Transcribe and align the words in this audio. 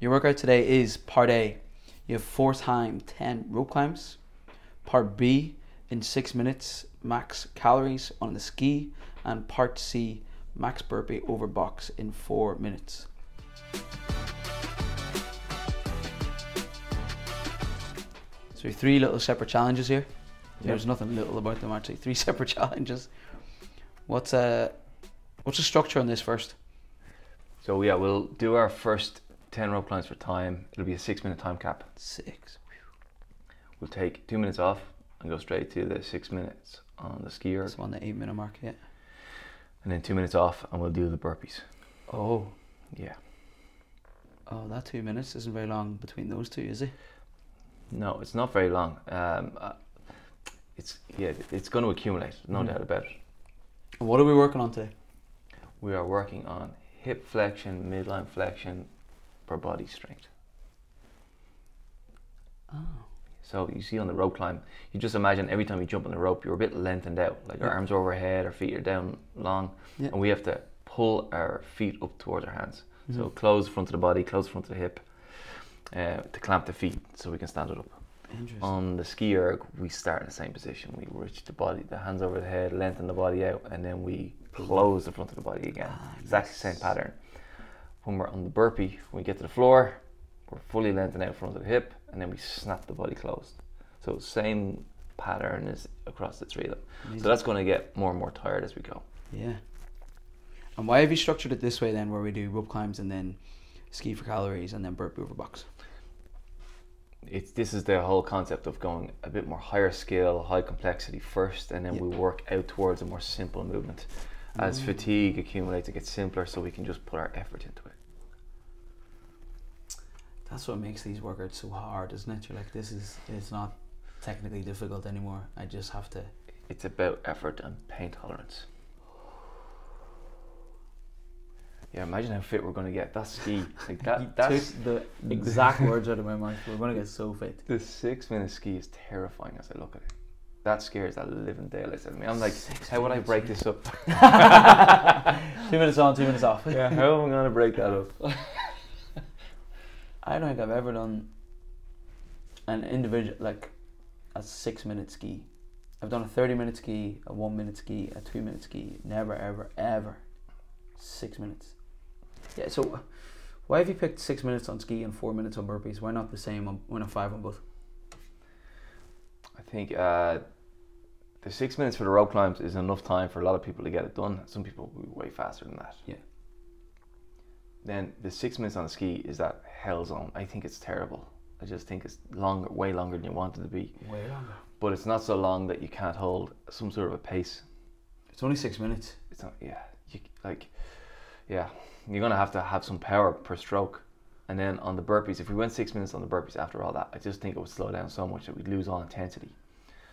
Your 0.00 0.12
workout 0.12 0.38
today 0.38 0.66
is 0.66 0.96
part 0.96 1.28
A. 1.28 1.58
You 2.06 2.14
have 2.14 2.24
four 2.24 2.54
time 2.54 3.02
10 3.02 3.44
rope 3.50 3.68
climbs. 3.68 4.16
Part 4.86 5.18
B 5.18 5.56
in 5.90 6.00
six 6.00 6.34
minutes, 6.34 6.86
max 7.02 7.48
calories 7.54 8.10
on 8.18 8.32
the 8.32 8.40
ski. 8.40 8.92
And 9.26 9.46
part 9.46 9.78
C, 9.78 10.22
max 10.56 10.80
burpee 10.80 11.20
over 11.28 11.46
box 11.46 11.90
in 11.98 12.12
four 12.12 12.56
minutes. 12.56 13.08
So 18.54 18.70
three 18.72 18.98
little 18.98 19.20
separate 19.20 19.50
challenges 19.50 19.86
here. 19.86 20.06
There's 20.62 20.86
nothing 20.86 21.14
little 21.14 21.36
about 21.36 21.60
them 21.60 21.72
actually. 21.72 21.96
Three 21.96 22.14
separate 22.26 22.48
challenges. 22.48 23.10
What's 24.06 24.32
uh 24.32 24.70
what's 25.42 25.58
the 25.58 25.64
structure 25.64 26.00
on 26.00 26.06
this 26.06 26.22
first? 26.22 26.54
So 27.60 27.82
yeah, 27.82 27.96
we'll 27.96 28.28
do 28.38 28.54
our 28.54 28.70
first 28.70 29.20
ten 29.50 29.70
rope 29.70 29.88
climbs 29.88 30.06
for 30.06 30.14
time. 30.16 30.66
It'll 30.72 30.84
be 30.84 30.92
a 30.94 30.98
six 30.98 31.24
minute 31.24 31.38
time 31.38 31.56
cap. 31.56 31.84
Six. 31.96 32.58
We'll 33.80 33.88
take 33.88 34.26
two 34.26 34.38
minutes 34.38 34.58
off 34.58 34.78
and 35.20 35.30
go 35.30 35.38
straight 35.38 35.70
to 35.72 35.84
the 35.86 36.02
six 36.02 36.30
minutes 36.30 36.80
on 36.98 37.20
the 37.24 37.30
ski 37.30 37.56
erg, 37.56 37.70
So 37.70 37.82
on 37.82 37.90
the 37.90 38.04
eight 38.04 38.16
minute 38.16 38.34
mark, 38.34 38.58
yeah. 38.62 38.72
and 39.84 39.92
then 39.92 40.02
two 40.02 40.14
minutes 40.14 40.34
off, 40.34 40.66
and 40.70 40.80
we'll 40.80 40.90
do 40.90 41.08
the 41.08 41.16
burpees. 41.16 41.60
Oh. 42.12 42.46
Yeah. 42.96 43.14
Oh, 44.48 44.66
that 44.68 44.84
two 44.84 45.02
minutes 45.02 45.34
isn't 45.36 45.52
very 45.52 45.66
long 45.66 45.94
between 45.94 46.28
those 46.28 46.48
two, 46.48 46.62
is 46.62 46.82
it? 46.82 46.90
No, 47.92 48.18
it's 48.20 48.34
not 48.34 48.52
very 48.52 48.68
long. 48.68 48.98
Um, 49.08 49.52
uh, 49.60 49.72
it's 50.76 50.98
yeah, 51.16 51.32
it's 51.52 51.68
going 51.68 51.84
to 51.84 51.90
accumulate, 51.90 52.34
no 52.48 52.60
Mm. 52.60 52.66
doubt 52.68 52.82
about 52.82 53.04
it. 53.04 53.12
What 53.98 54.20
are 54.20 54.24
we 54.24 54.34
working 54.34 54.60
on 54.60 54.70
today? 54.72 54.90
We 55.80 55.94
are 55.94 56.04
working 56.04 56.44
on 56.46 56.72
hip 56.98 57.26
flexion, 57.26 57.90
midline 57.90 58.28
flexion, 58.28 58.86
per 59.50 59.56
body 59.56 59.84
strength. 59.84 60.28
Oh. 62.72 62.78
So 63.42 63.68
you 63.74 63.82
see 63.82 63.98
on 63.98 64.06
the 64.06 64.14
rope 64.14 64.36
climb, 64.36 64.62
you 64.92 65.00
just 65.00 65.16
imagine 65.16 65.50
every 65.50 65.64
time 65.64 65.80
you 65.80 65.88
jump 65.88 66.06
on 66.06 66.12
the 66.12 66.18
rope, 66.18 66.44
you're 66.44 66.54
a 66.54 66.56
bit 66.66 66.76
lengthened 66.76 67.18
out, 67.18 67.36
like 67.48 67.60
our 67.60 67.66
Yeah. 67.66 67.74
arms 67.74 67.90
are 67.90 67.96
overhead, 67.96 68.46
our 68.46 68.52
feet 68.52 68.74
are 68.76 68.80
down 68.80 69.16
long, 69.34 69.72
Yeah. 69.98 70.10
and 70.12 70.20
we 70.20 70.28
have 70.28 70.44
to 70.44 70.60
pull 70.84 71.28
our 71.32 71.62
feet 71.76 72.00
up 72.00 72.16
towards 72.18 72.46
our 72.46 72.52
hands. 72.52 72.84
So 73.10 73.24
Mhm. 73.24 73.34
close 73.34 73.66
front 73.66 73.88
of 73.88 73.92
the 73.92 73.98
body, 73.98 74.22
close 74.22 74.46
front 74.46 74.66
of 74.66 74.68
the 74.68 74.80
hip, 74.80 75.00
uh, 75.92 76.18
to 76.34 76.38
clamp 76.38 76.66
the 76.66 76.72
feet 76.72 77.00
so 77.16 77.32
we 77.32 77.38
can 77.38 77.48
stand 77.48 77.70
it 77.70 77.78
up. 77.78 77.90
On 78.62 78.96
the 78.96 79.04
ski 79.04 79.36
erg, 79.36 79.64
we 79.76 79.88
start 79.88 80.20
in 80.20 80.26
the 80.26 80.32
same 80.42 80.52
position. 80.52 80.94
We 80.96 81.08
reach 81.10 81.44
the 81.44 81.52
body, 81.52 81.82
the 81.82 81.98
hands 81.98 82.22
over 82.22 82.38
the 82.38 82.46
head, 82.46 82.72
lengthen 82.72 83.08
the 83.08 83.12
body 83.24 83.44
out, 83.44 83.62
and 83.72 83.84
then 83.84 84.04
we 84.04 84.32
close 84.52 85.06
the 85.06 85.10
front 85.10 85.30
of 85.30 85.34
the 85.34 85.42
body 85.42 85.68
again. 85.68 85.90
Ah, 85.90 86.14
exactly 86.20 86.52
the 86.52 86.58
same 86.58 86.76
pattern. 86.76 87.12
When 88.04 88.16
we're 88.18 88.28
on 88.28 88.44
the 88.44 88.50
burpee, 88.50 88.98
when 89.10 89.22
we 89.22 89.24
get 89.24 89.36
to 89.36 89.42
the 89.42 89.48
floor, 89.48 89.94
we're 90.50 90.58
fully 90.68 90.92
lengthened 90.92 91.22
out 91.22 91.36
front 91.36 91.54
of 91.56 91.62
the 91.62 91.68
hip, 91.68 91.94
and 92.12 92.20
then 92.20 92.30
we 92.30 92.36
snap 92.38 92.86
the 92.86 92.92
body 92.94 93.14
closed. 93.14 93.52
So 94.04 94.18
same 94.18 94.84
pattern 95.16 95.68
is 95.68 95.86
across 96.06 96.38
the 96.38 96.46
three 96.46 96.64
of 96.64 96.70
them. 96.70 96.78
Amazing. 97.04 97.22
So 97.22 97.28
that's 97.28 97.42
going 97.42 97.58
to 97.58 97.64
get 97.64 97.94
more 97.96 98.10
and 98.10 98.18
more 98.18 98.30
tired 98.30 98.64
as 98.64 98.74
we 98.74 98.82
go. 98.82 99.02
yeah. 99.32 99.54
And 100.78 100.88
why 100.88 101.00
have 101.00 101.10
you 101.10 101.16
structured 101.16 101.52
it 101.52 101.60
this 101.60 101.80
way 101.82 101.92
then, 101.92 102.10
where 102.10 102.22
we 102.22 102.30
do 102.30 102.48
rope 102.48 102.68
climbs 102.70 103.00
and 103.00 103.10
then 103.10 103.36
ski 103.90 104.14
for 104.14 104.24
calories 104.24 104.72
and 104.72 104.82
then 104.82 104.94
burpee 104.94 105.20
over 105.20 105.34
box? 105.34 105.64
It's 107.26 107.50
this 107.50 107.74
is 107.74 107.84
the 107.84 108.00
whole 108.00 108.22
concept 108.22 108.66
of 108.66 108.80
going 108.80 109.12
a 109.22 109.28
bit 109.28 109.46
more 109.46 109.58
higher 109.58 109.90
skill, 109.90 110.42
high 110.42 110.62
complexity 110.62 111.18
first, 111.18 111.70
and 111.70 111.84
then 111.84 111.96
Yeah. 111.96 112.00
we 112.02 112.08
work 112.16 112.42
out 112.50 112.66
towards 112.66 113.02
a 113.02 113.04
more 113.04 113.20
simple 113.20 113.62
movement. 113.62 114.06
As 114.60 114.78
Mm. 114.78 114.84
fatigue 114.84 115.38
accumulates, 115.38 115.88
it 115.88 115.92
gets 115.92 116.10
simpler, 116.10 116.44
so 116.44 116.60
we 116.60 116.70
can 116.70 116.84
just 116.84 117.04
put 117.06 117.18
our 117.18 117.32
effort 117.34 117.64
into 117.64 117.82
it. 117.86 117.94
That's 120.50 120.68
what 120.68 120.78
makes 120.78 121.02
these 121.02 121.20
workouts 121.20 121.54
so 121.54 121.70
hard, 121.70 122.12
isn't 122.12 122.30
it? 122.30 122.48
You're 122.48 122.58
like, 122.58 122.70
this 122.72 122.92
is 122.92 123.16
it's 123.28 123.50
not 123.50 123.78
technically 124.20 124.60
difficult 124.62 125.06
anymore. 125.06 125.48
I 125.56 125.64
just 125.64 125.92
have 125.92 126.10
to. 126.10 126.22
It's 126.68 126.84
about 126.84 127.20
effort 127.24 127.60
and 127.60 127.76
pain 127.88 128.10
tolerance. 128.10 128.66
Yeah, 131.94 132.02
imagine 132.02 132.30
how 132.32 132.40
fit 132.40 132.62
we're 132.62 132.72
going 132.72 132.86
to 132.86 132.92
get. 132.92 133.14
That 133.14 133.26
ski, 133.28 133.64
like 133.88 134.02
that. 134.02 134.36
That's 134.36 134.72
the 134.72 135.04
exact 135.30 135.80
words 135.80 136.06
out 136.08 136.18
of 136.18 136.26
my 136.26 136.36
mouth. 136.36 136.58
We're 136.68 136.76
gonna 136.76 136.94
get 136.94 137.08
so 137.08 137.32
fit. 137.32 137.66
the 137.66 137.80
six-minute 137.80 138.50
ski 138.50 138.76
is 138.76 138.88
terrifying 138.88 139.56
as 139.58 139.70
I 139.74 139.78
look 139.78 139.96
at 139.96 140.02
it. 140.02 140.12
That 140.62 140.82
scares 140.82 141.14
that 141.14 141.32
living 141.32 141.68
daylights 141.68 142.06
out 142.06 142.12
of 142.12 142.18
me. 142.18 142.26
I'm 142.26 142.38
like, 142.38 142.52
Six 142.52 142.88
how 142.88 143.00
would 143.00 143.12
I 143.12 143.20
break 143.20 143.46
this 143.46 143.66
up? 143.66 143.82
two 145.70 145.78
minutes 145.78 145.96
on, 145.96 146.14
two 146.14 146.24
minutes 146.24 146.42
off. 146.42 146.62
yeah, 146.66 146.90
how 146.90 147.22
am 147.22 147.26
I 147.26 147.30
going 147.30 147.44
to 147.44 147.50
break 147.50 147.76
that 147.76 147.90
up? 147.92 148.12
I 150.22 150.38
don't 150.38 150.48
think 150.48 150.60
I've 150.60 150.70
ever 150.70 150.92
done 150.92 151.28
an 152.66 152.84
individual 152.84 153.36
like 153.40 153.70
a 154.36 154.42
six 154.42 154.84
minute 154.84 155.10
ski. 155.10 155.44
I've 156.02 156.10
done 156.10 156.22
a 156.22 156.28
thirty 156.28 156.54
minute 156.54 156.76
ski, 156.76 157.20
a 157.26 157.32
one 157.32 157.56
minute 157.56 157.78
ski, 157.78 158.12
a 158.14 158.20
two 158.20 158.42
minute 158.42 158.62
ski. 158.62 158.98
Never, 159.02 159.34
ever, 159.34 159.70
ever 159.78 160.18
six 160.98 161.38
minutes. 161.38 161.74
Yeah. 162.56 162.68
So 162.68 163.00
why 163.66 163.78
have 163.78 163.88
you 163.88 163.94
picked 163.94 164.18
six 164.20 164.44
minutes 164.44 164.68
on 164.68 164.78
ski 164.78 165.02
and 165.02 165.14
four 165.14 165.32
minutes 165.32 165.56
on 165.56 165.66
burpees? 165.66 166.00
Why 166.00 166.10
not 166.12 166.30
the 166.30 166.36
same 166.36 166.68
on? 166.68 166.80
Why 166.86 166.98
not 167.00 167.10
five 167.10 167.32
on 167.32 167.40
both? 167.40 167.60
I 169.70 169.72
think 169.72 169.96
uh, 169.96 170.38
the 171.42 171.50
six 171.50 171.78
minutes 171.78 171.96
for 171.96 172.02
the 172.02 172.10
rope 172.10 172.32
climbs 172.32 172.60
is 172.60 172.74
enough 172.74 173.04
time 173.04 173.28
for 173.28 173.40
a 173.40 173.44
lot 173.44 173.54
of 173.54 173.62
people 173.62 173.84
to 173.84 173.90
get 173.90 174.04
it 174.04 174.16
done. 174.16 174.40
Some 174.46 174.64
people 174.64 174.90
will 174.92 175.02
be 175.02 175.08
way 175.12 175.30
faster 175.30 175.64
than 175.64 175.76
that. 175.76 175.94
Yeah. 176.06 176.16
Then 177.84 178.12
the 178.20 178.32
six 178.32 178.58
minutes 178.58 178.74
on 178.74 178.82
the 178.82 178.90
ski 178.90 179.22
is 179.24 179.38
that 179.38 179.62
hell 179.72 180.04
zone. 180.04 180.32
I 180.34 180.44
think 180.44 180.64
it's 180.64 180.80
terrible. 180.80 181.24
I 181.62 181.66
just 181.66 181.86
think 181.86 182.04
it's 182.04 182.18
longer, 182.32 182.68
way 182.72 182.92
longer 182.92 183.16
than 183.16 183.26
you 183.26 183.32
want 183.32 183.58
it 183.58 183.62
to 183.62 183.68
be. 183.68 183.94
Way 184.08 184.28
longer. 184.28 184.54
But 184.80 184.92
it's 184.92 185.06
not 185.06 185.22
so 185.22 185.36
long 185.36 185.68
that 185.68 185.80
you 185.80 185.88
can't 185.88 186.16
hold 186.16 186.52
some 186.68 186.90
sort 186.90 187.06
of 187.06 187.12
a 187.12 187.18
pace. 187.18 187.62
It's 188.32 188.42
only 188.42 188.56
six 188.56 188.80
minutes. 188.80 189.14
It's 189.30 189.42
not, 189.42 189.54
yeah, 189.60 189.82
you, 190.08 190.18
like, 190.42 190.66
yeah, 191.48 191.68
you're 192.08 192.20
gonna 192.20 192.36
have 192.36 192.50
to 192.52 192.60
have 192.60 192.84
some 192.84 192.98
power 192.98 193.32
per 193.32 193.56
stroke. 193.56 194.02
And 194.50 194.58
then 194.58 194.80
on 194.80 194.96
the 194.96 195.02
burpees, 195.02 195.38
if 195.38 195.48
we 195.48 195.54
went 195.54 195.70
six 195.70 195.94
minutes 195.94 196.12
on 196.12 196.20
the 196.22 196.26
burpees 196.26 196.56
after 196.56 196.82
all 196.82 196.92
that, 196.94 197.08
I 197.12 197.18
just 197.18 197.40
think 197.40 197.54
it 197.54 197.60
would 197.60 197.68
slow 197.68 197.92
down 197.92 198.10
so 198.10 198.26
much 198.26 198.46
that 198.46 198.56
we'd 198.56 198.66
lose 198.66 198.88
all 198.88 199.00
intensity. 199.00 199.54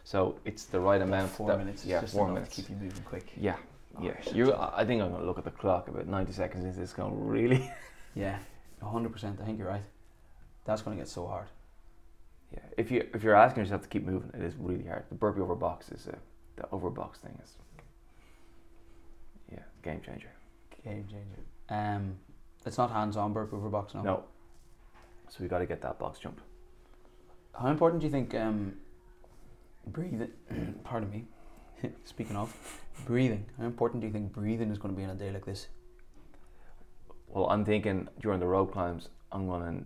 So 0.03 0.37
it's 0.45 0.65
the 0.65 0.79
right 0.79 1.01
amount. 1.01 1.31
four 1.31 1.47
that- 1.47 1.57
minutes. 1.57 1.83
Yeah, 1.83 2.01
just 2.01 2.13
four 2.13 2.27
minutes. 2.27 2.55
to 2.55 2.61
keep 2.61 2.69
you 2.69 2.75
moving 2.75 3.01
quick. 3.01 3.31
Yeah, 3.35 3.55
yeah. 3.99 4.13
You, 4.31 4.53
I 4.53 4.85
think 4.85 5.01
I'm 5.01 5.11
gonna 5.11 5.25
look 5.25 5.39
at 5.39 5.43
the 5.43 5.49
clock 5.49 5.87
about 5.87 6.05
90 6.05 6.33
seconds 6.33 6.65
into 6.65 6.79
this. 6.79 6.93
Going 6.93 7.27
really? 7.27 7.71
Yeah, 8.15 8.39
hundred 8.81 9.11
percent. 9.11 9.39
I 9.41 9.45
think 9.45 9.59
you're 9.59 9.67
right. 9.67 9.83
That's 10.65 10.81
going 10.81 10.97
to 10.97 11.01
get 11.01 11.07
so 11.07 11.27
hard. 11.27 11.45
Yeah. 12.51 12.59
If 12.75 12.89
you 12.89 13.07
if 13.13 13.21
you're 13.21 13.35
asking 13.35 13.61
yourself 13.63 13.83
to 13.83 13.87
keep 13.87 14.05
moving, 14.05 14.31
it 14.33 14.41
is 14.41 14.55
really 14.57 14.87
hard. 14.87 15.03
The 15.09 15.15
burpee 15.15 15.41
over 15.41 15.53
box 15.53 15.89
is 15.89 16.07
a 16.07 16.17
the 16.55 16.67
over 16.71 16.89
box 16.89 17.19
thing 17.19 17.37
is. 17.43 17.51
Yeah, 19.51 19.59
game 19.83 20.01
changer. 20.01 20.31
Game 20.83 21.05
changer. 21.07 21.43
Um, 21.69 22.17
it's 22.67 22.77
not 22.77 22.91
hands 22.91 23.17
on 23.17 23.33
burpee 23.33 23.55
over 23.55 23.69
box 23.69 23.93
now. 23.93 24.01
No. 24.01 24.23
So 25.29 25.37
we 25.41 25.47
got 25.47 25.59
to 25.59 25.65
get 25.65 25.81
that 25.81 25.99
box 25.99 26.19
jump. 26.19 26.41
How 27.59 27.67
important 27.67 28.01
do 28.01 28.07
you 28.07 28.11
think 28.11 28.35
um, 28.35 28.75
breathing? 29.87 30.29
pardon 30.83 31.09
me. 31.09 31.25
Speaking 32.05 32.35
of 32.35 32.55
breathing, 33.05 33.45
how 33.57 33.65
important 33.65 34.01
do 34.01 34.07
you 34.07 34.13
think 34.13 34.31
breathing 34.31 34.71
is 34.71 34.77
going 34.77 34.93
to 34.93 34.97
be 34.97 35.03
on 35.03 35.11
a 35.11 35.15
day 35.15 35.31
like 35.31 35.45
this? 35.45 35.67
Well, 37.27 37.49
I'm 37.49 37.65
thinking 37.65 38.07
during 38.21 38.39
the 38.39 38.47
rope 38.47 38.71
climbs, 38.71 39.09
I'm 39.31 39.47
gonna 39.47 39.83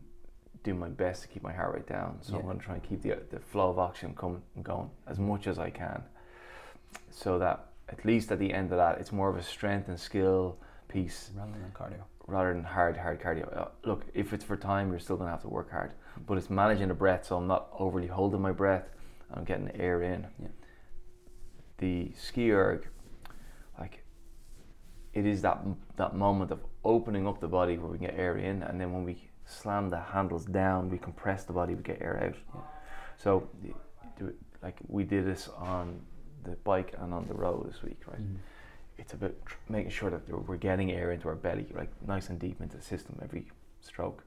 do 0.64 0.74
my 0.74 0.90
best 0.90 1.24
to 1.24 1.28
keep 1.28 1.42
my 1.42 1.52
heart 1.52 1.74
rate 1.74 1.88
down. 1.88 2.20
So 2.22 2.36
I'm 2.36 2.46
gonna 2.46 2.60
try 2.60 2.76
and 2.76 2.84
keep 2.84 3.02
the 3.02 3.18
the 3.30 3.40
flow 3.40 3.70
of 3.72 3.80
oxygen 3.80 4.16
coming 4.16 4.42
and 4.56 4.64
going 4.64 4.90
as 5.08 5.20
much 5.20 5.48
as 5.48 5.58
I 5.58 5.70
can, 5.70 6.04
so 7.10 7.40
that 7.40 7.66
at 7.90 8.06
least 8.06 8.32
at 8.32 8.40
the 8.40 8.54
end 8.54 8.72
of 8.72 8.78
that, 8.78 9.00
it's 9.00 9.12
more 9.12 9.30
of 9.30 9.38
a 9.38 9.44
strength 9.44 9.90
and 9.90 10.00
skill 10.00 10.58
piece 10.88 11.32
Rather 11.36 11.52
than 11.52 11.72
cardio. 11.72 12.04
Rather 12.28 12.54
than 12.54 12.64
hard 12.64 12.98
hard 12.98 13.22
cardio. 13.22 13.56
Uh, 13.58 13.68
Look, 13.86 14.06
if 14.14 14.34
it's 14.34 14.44
for 14.44 14.56
time, 14.58 14.90
you're 14.90 15.00
still 15.00 15.18
gonna 15.18 15.32
have 15.32 15.42
to 15.42 15.50
work 15.50 15.72
hard, 15.72 15.94
but 16.28 16.38
it's 16.38 16.50
managing 16.50 16.88
the 16.90 16.94
breath, 16.94 17.26
so 17.26 17.38
I'm 17.38 17.48
not 17.48 17.70
overly 17.78 18.08
holding 18.08 18.42
my 18.42 18.52
breath. 18.52 18.86
I'm 19.34 19.44
getting 19.44 19.66
the 19.66 19.76
air 19.80 20.02
in. 20.02 20.28
Yeah. 20.42 20.48
The 21.78 22.12
ski 22.16 22.52
erg, 22.52 22.88
like, 23.80 24.04
it 25.14 25.26
is 25.26 25.42
that 25.42 25.64
that 25.98 26.16
moment 26.16 26.52
of 26.52 26.60
opening 26.84 27.28
up 27.28 27.40
the 27.40 27.48
body 27.48 27.78
where 27.78 27.92
we 27.92 27.98
can 27.98 28.08
get 28.08 28.18
air 28.20 28.38
in, 28.38 28.64
and 28.64 28.80
then 28.80 28.94
when 28.94 29.04
we 29.04 29.30
slam 29.46 29.90
the 29.90 30.00
handles 30.00 30.46
down, 30.46 30.90
we 30.90 30.98
compress 30.98 31.44
the 31.44 31.54
body, 31.54 31.76
we 31.76 31.82
get 31.84 32.02
air 32.02 32.22
out. 32.24 32.36
Yeah. 32.56 32.62
So, 33.18 33.50
y- 33.64 33.74
do 34.18 34.28
it, 34.28 34.36
like 34.62 34.78
we 34.88 35.04
did 35.04 35.26
this 35.26 35.48
on 35.58 36.02
the 36.44 36.52
bike 36.64 36.94
and 37.00 37.14
on 37.14 37.28
the 37.28 37.34
road 37.34 37.68
this 37.72 37.82
week, 37.84 38.02
right? 38.08 38.20
Mm. 38.22 38.38
It's 39.02 39.14
about 39.14 39.34
tr- 39.46 39.56
making 39.68 39.92
sure 39.92 40.10
that 40.12 40.48
we're 40.48 40.58
getting 40.58 40.92
air 40.92 41.12
into 41.12 41.28
our 41.28 41.36
belly, 41.36 41.66
like 41.76 41.90
nice 42.08 42.30
and 42.30 42.40
deep 42.40 42.62
into 42.62 42.78
the 42.78 42.84
system 42.84 43.20
every 43.22 43.48
stroke. 43.82 44.24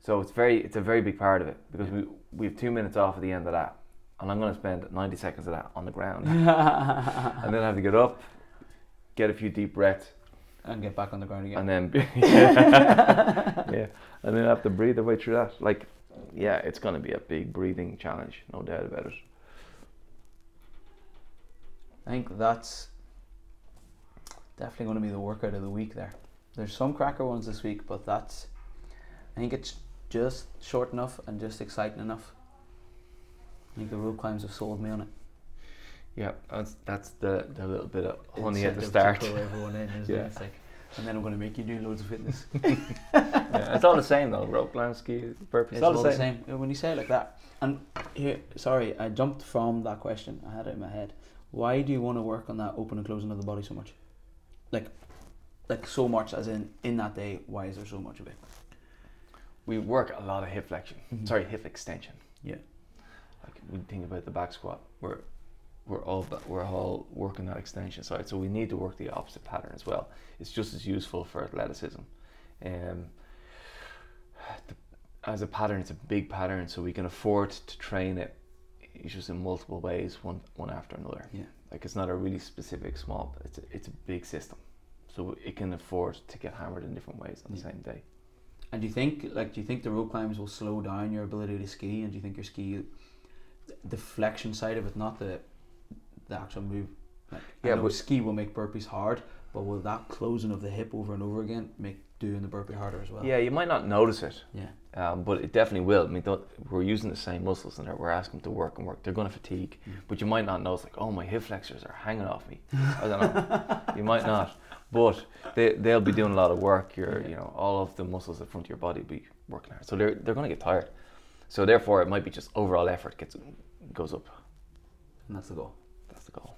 So 0.00 0.20
it's 0.20 0.30
very, 0.30 0.62
it's 0.62 0.76
a 0.76 0.80
very 0.80 1.00
big 1.00 1.18
part 1.18 1.42
of 1.42 1.48
it 1.48 1.56
because 1.72 1.88
we 1.88 2.04
we 2.32 2.46
have 2.46 2.56
two 2.56 2.70
minutes 2.70 2.96
off 2.96 3.16
at 3.16 3.22
the 3.22 3.32
end 3.32 3.46
of 3.46 3.52
that, 3.52 3.76
and 4.20 4.30
I'm 4.30 4.38
going 4.38 4.52
to 4.52 4.60
spend 4.60 4.86
90 4.92 5.16
seconds 5.16 5.46
of 5.46 5.54
that 5.54 5.70
on 5.74 5.84
the 5.86 5.90
ground, 5.90 6.26
and 6.28 7.54
then 7.54 7.62
I 7.62 7.66
have 7.66 7.74
to 7.76 7.80
get 7.80 7.94
up, 7.94 8.22
get 9.16 9.30
a 9.30 9.34
few 9.34 9.48
deep 9.48 9.74
breaths, 9.74 10.06
and 10.64 10.82
get 10.82 10.94
back 10.94 11.12
on 11.12 11.20
the 11.20 11.26
ground 11.26 11.46
again. 11.46 11.58
and 11.58 11.68
then 11.68 12.08
yeah, 12.16 13.64
yeah, 13.72 13.86
and 14.22 14.36
then 14.36 14.44
have 14.44 14.62
to 14.64 14.70
breathe 14.70 14.96
the 14.96 15.02
way 15.02 15.16
through 15.16 15.34
that. 15.34 15.60
Like, 15.60 15.86
yeah, 16.34 16.56
it's 16.58 16.78
going 16.78 16.94
to 16.94 17.00
be 17.00 17.12
a 17.12 17.18
big 17.18 17.52
breathing 17.52 17.96
challenge, 17.96 18.42
no 18.52 18.60
doubt 18.62 18.84
about 18.84 19.06
it. 19.06 19.14
I 22.06 22.10
think 22.10 22.38
that's 22.38 22.88
definitely 24.56 24.86
going 24.86 24.96
to 24.96 25.02
be 25.02 25.10
the 25.10 25.20
workout 25.20 25.54
of 25.54 25.62
the 25.62 25.70
week 25.70 25.94
there. 25.94 26.14
There's 26.56 26.74
some 26.74 26.94
cracker 26.94 27.24
ones 27.24 27.46
this 27.46 27.62
week, 27.62 27.86
but 27.86 28.06
that's 28.06 28.46
I 29.36 29.40
think 29.40 29.52
it's 29.52 29.74
just 30.08 30.46
short 30.62 30.92
enough 30.92 31.20
and 31.26 31.38
just 31.38 31.60
exciting 31.60 32.00
enough. 32.00 32.32
I 33.74 33.78
think 33.78 33.90
the 33.90 33.96
rope 33.96 34.16
climbs 34.16 34.42
have 34.42 34.52
sold 34.52 34.80
me 34.80 34.90
on 34.90 35.02
it. 35.02 35.08
Yeah, 36.16 36.32
that's 36.50 36.76
that's 36.86 37.10
the, 37.20 37.46
the 37.54 37.66
little 37.66 37.86
bit 37.86 38.04
of 38.04 38.18
honey 38.42 38.64
at 38.64 38.80
the 38.80 38.86
start. 38.86 39.22
in, 39.22 40.04
Yeah. 40.08 40.28
Like, 40.40 40.54
and 40.96 41.06
then 41.06 41.16
I'm 41.16 41.20
going 41.20 41.34
to 41.34 41.38
make 41.38 41.58
you 41.58 41.64
do 41.64 41.78
loads 41.80 42.00
of 42.00 42.06
fitness. 42.06 42.46
yeah, 42.64 43.74
it's 43.74 43.84
all 43.84 43.96
the 43.96 44.02
same 44.02 44.30
though. 44.30 44.46
Rope 44.46 44.72
climb, 44.72 44.94
ski, 44.94 45.34
burpees. 45.52 45.74
It's 45.74 45.82
all, 45.82 45.94
all 45.94 46.02
the 46.02 46.08
the 46.08 46.16
same. 46.16 46.42
same. 46.46 46.58
When 46.58 46.70
you 46.70 46.74
say 46.74 46.92
it 46.92 46.96
like 46.96 47.08
that, 47.08 47.38
and 47.60 47.80
here, 48.14 48.38
sorry, 48.54 48.98
I 48.98 49.10
jumped 49.10 49.42
from 49.42 49.82
that 49.82 50.00
question. 50.00 50.40
I 50.48 50.56
had 50.56 50.66
it 50.66 50.70
in 50.74 50.80
my 50.80 50.88
head. 50.88 51.12
Why 51.50 51.82
do 51.82 51.92
you 51.92 52.00
want 52.00 52.16
to 52.16 52.22
work 52.22 52.48
on 52.48 52.56
that 52.58 52.74
open 52.78 52.96
and 52.96 53.06
closing 53.06 53.30
of 53.30 53.36
the 53.36 53.44
body 53.44 53.62
so 53.62 53.74
much? 53.74 53.92
Like, 54.72 54.86
like 55.68 55.86
so 55.86 56.08
much 56.08 56.34
as 56.34 56.48
in 56.48 56.70
in 56.82 56.96
that 56.98 57.14
day. 57.14 57.40
Why 57.46 57.66
is 57.66 57.76
there 57.76 57.86
so 57.86 57.98
much 57.98 58.20
of 58.20 58.26
it? 58.26 58.34
We 59.66 59.78
work 59.78 60.14
a 60.16 60.22
lot 60.24 60.42
of 60.42 60.48
hip 60.48 60.68
flexion. 60.68 60.98
Mhm. 61.12 61.26
Sorry, 61.28 61.44
hip 61.44 61.66
extension. 61.66 62.14
Yeah. 62.42 62.56
Like 63.44 63.54
we 63.70 63.78
think 63.80 64.04
about 64.04 64.24
the 64.24 64.30
back 64.30 64.52
squat. 64.52 64.80
We're 65.00 65.18
we're 65.86 66.02
all 66.04 66.26
we're 66.46 66.64
all 66.64 67.06
working 67.10 67.46
that 67.46 67.56
extension 67.56 68.02
side, 68.04 68.28
so 68.28 68.36
we 68.36 68.48
need 68.48 68.68
to 68.70 68.76
work 68.76 68.96
the 68.96 69.10
opposite 69.10 69.44
pattern 69.44 69.72
as 69.74 69.86
well. 69.86 70.08
It's 70.40 70.52
just 70.52 70.74
as 70.74 70.86
useful 70.86 71.24
for 71.24 71.44
athleticism. 71.44 72.00
Um, 72.64 73.06
the, 74.68 74.74
as 75.24 75.42
a 75.42 75.46
pattern, 75.46 75.80
it's 75.80 75.90
a 75.90 75.94
big 75.94 76.28
pattern, 76.28 76.68
so 76.68 76.82
we 76.82 76.92
can 76.92 77.06
afford 77.06 77.50
to 77.50 77.78
train 77.78 78.18
it. 78.18 78.36
It's 78.94 79.12
just 79.12 79.28
in 79.28 79.42
multiple 79.42 79.80
ways, 79.80 80.18
one 80.22 80.40
one 80.56 80.70
after 80.70 80.96
another. 80.96 81.28
Yeah. 81.32 81.44
Like 81.70 81.84
it's 81.84 81.96
not 81.96 82.08
a 82.08 82.14
really 82.14 82.38
specific 82.38 82.96
small. 82.96 83.34
It's 83.44 83.58
a, 83.58 83.62
it's 83.70 83.88
a 83.88 83.92
big 84.06 84.24
system, 84.24 84.58
so 85.14 85.36
it 85.44 85.56
can 85.56 85.72
afford 85.72 86.18
to 86.28 86.38
get 86.38 86.54
hammered 86.54 86.84
in 86.84 86.94
different 86.94 87.20
ways 87.20 87.42
on 87.46 87.52
the 87.52 87.58
Yeah. 87.58 87.70
same 87.70 87.80
day. 87.82 88.02
And 88.72 88.80
do 88.80 88.86
you 88.88 88.92
think 88.92 89.26
like 89.34 89.52
do 89.54 89.60
you 89.60 89.66
think 89.66 89.82
the 89.82 89.90
rope 89.90 90.10
climbs 90.10 90.38
will 90.38 90.46
slow 90.48 90.80
down 90.80 91.12
your 91.12 91.24
ability 91.24 91.58
to 91.58 91.66
ski? 91.66 92.02
And 92.02 92.10
do 92.12 92.16
you 92.16 92.22
think 92.22 92.36
your 92.36 92.44
ski, 92.44 92.82
the 93.84 93.96
flexion 93.96 94.54
side 94.54 94.76
of 94.76 94.86
it, 94.86 94.96
not 94.96 95.18
the 95.18 95.40
the 96.28 96.38
actual 96.40 96.62
move? 96.62 96.88
Like, 97.32 97.42
Yeah, 97.64 97.76
but- 97.76 97.92
ski 97.92 98.20
will 98.20 98.32
make 98.32 98.54
burpees 98.54 98.86
hard, 98.86 99.22
but 99.52 99.62
will 99.62 99.80
that 99.80 100.08
closing 100.08 100.52
of 100.52 100.60
the 100.60 100.70
hip 100.70 100.94
over 100.94 101.14
and 101.14 101.22
over 101.22 101.42
again 101.42 101.70
make 101.78 101.98
doing 102.18 102.42
the 102.42 102.48
burpee 102.48 102.74
harder 102.74 103.00
as 103.02 103.10
well? 103.10 103.24
Yeah, 103.24 103.38
you 103.38 103.50
might 103.50 103.68
not 103.68 103.86
notice 103.86 104.22
it, 104.22 104.42
Yeah. 104.54 104.68
um, 104.94 105.22
but 105.22 105.40
it 105.42 105.52
definitely 105.52 105.86
will. 105.86 106.04
I 106.04 106.08
mean, 106.08 106.22
we're 106.70 106.82
using 106.82 107.10
the 107.10 107.16
same 107.16 107.44
muscles 107.44 107.78
and 107.78 107.88
we're 107.98 108.10
asking 108.10 108.40
them 108.40 108.44
to 108.44 108.50
work 108.50 108.78
and 108.78 108.86
work. 108.86 109.02
They're 109.02 109.12
going 109.12 109.26
to 109.28 109.32
fatigue, 109.32 109.78
Mm. 109.86 109.92
but 110.08 110.20
you 110.20 110.26
might 110.26 110.46
not 110.46 110.62
notice. 110.62 110.84
Like, 110.84 110.98
oh, 110.98 111.10
my 111.12 111.24
hip 111.26 111.42
flexors 111.42 111.84
are 111.84 111.92
hanging 111.94 112.26
off 112.26 112.48
me. 112.48 112.60
I 113.02 113.08
don't 113.08 113.20
know. 113.20 113.80
you 113.96 114.04
might 114.04 114.26
not, 114.26 114.56
but 114.92 115.24
they 115.54 115.74
they'll 115.74 116.00
be 116.00 116.12
doing 116.12 116.32
a 116.32 116.36
lot 116.36 116.50
of 116.50 116.58
work. 116.58 116.96
Your 116.96 117.20
Yeah. 117.20 117.28
you 117.28 117.36
know 117.36 117.52
all 117.56 117.82
of 117.82 117.94
the 117.96 118.04
muscles 118.04 118.40
in 118.40 118.46
front 118.46 118.66
of 118.66 118.70
your 118.70 118.78
body 118.78 119.00
will 119.00 119.08
be 119.18 119.24
working 119.48 119.72
hard, 119.72 119.84
so 119.84 119.96
they're 119.96 120.14
they're 120.14 120.34
going 120.34 120.48
to 120.48 120.54
get 120.56 120.60
tired. 120.60 120.88
So 121.48 121.64
therefore, 121.66 122.02
it 122.02 122.08
might 122.08 122.24
be 122.24 122.30
just 122.30 122.50
overall 122.54 122.88
effort 122.88 123.16
gets 123.18 123.36
goes 123.92 124.12
up. 124.14 124.26
And 125.28 125.36
that's 125.36 125.48
the 125.48 125.54
goal. 125.54 125.72
That's 126.08 126.24
the 126.24 126.32
goal. 126.32 126.56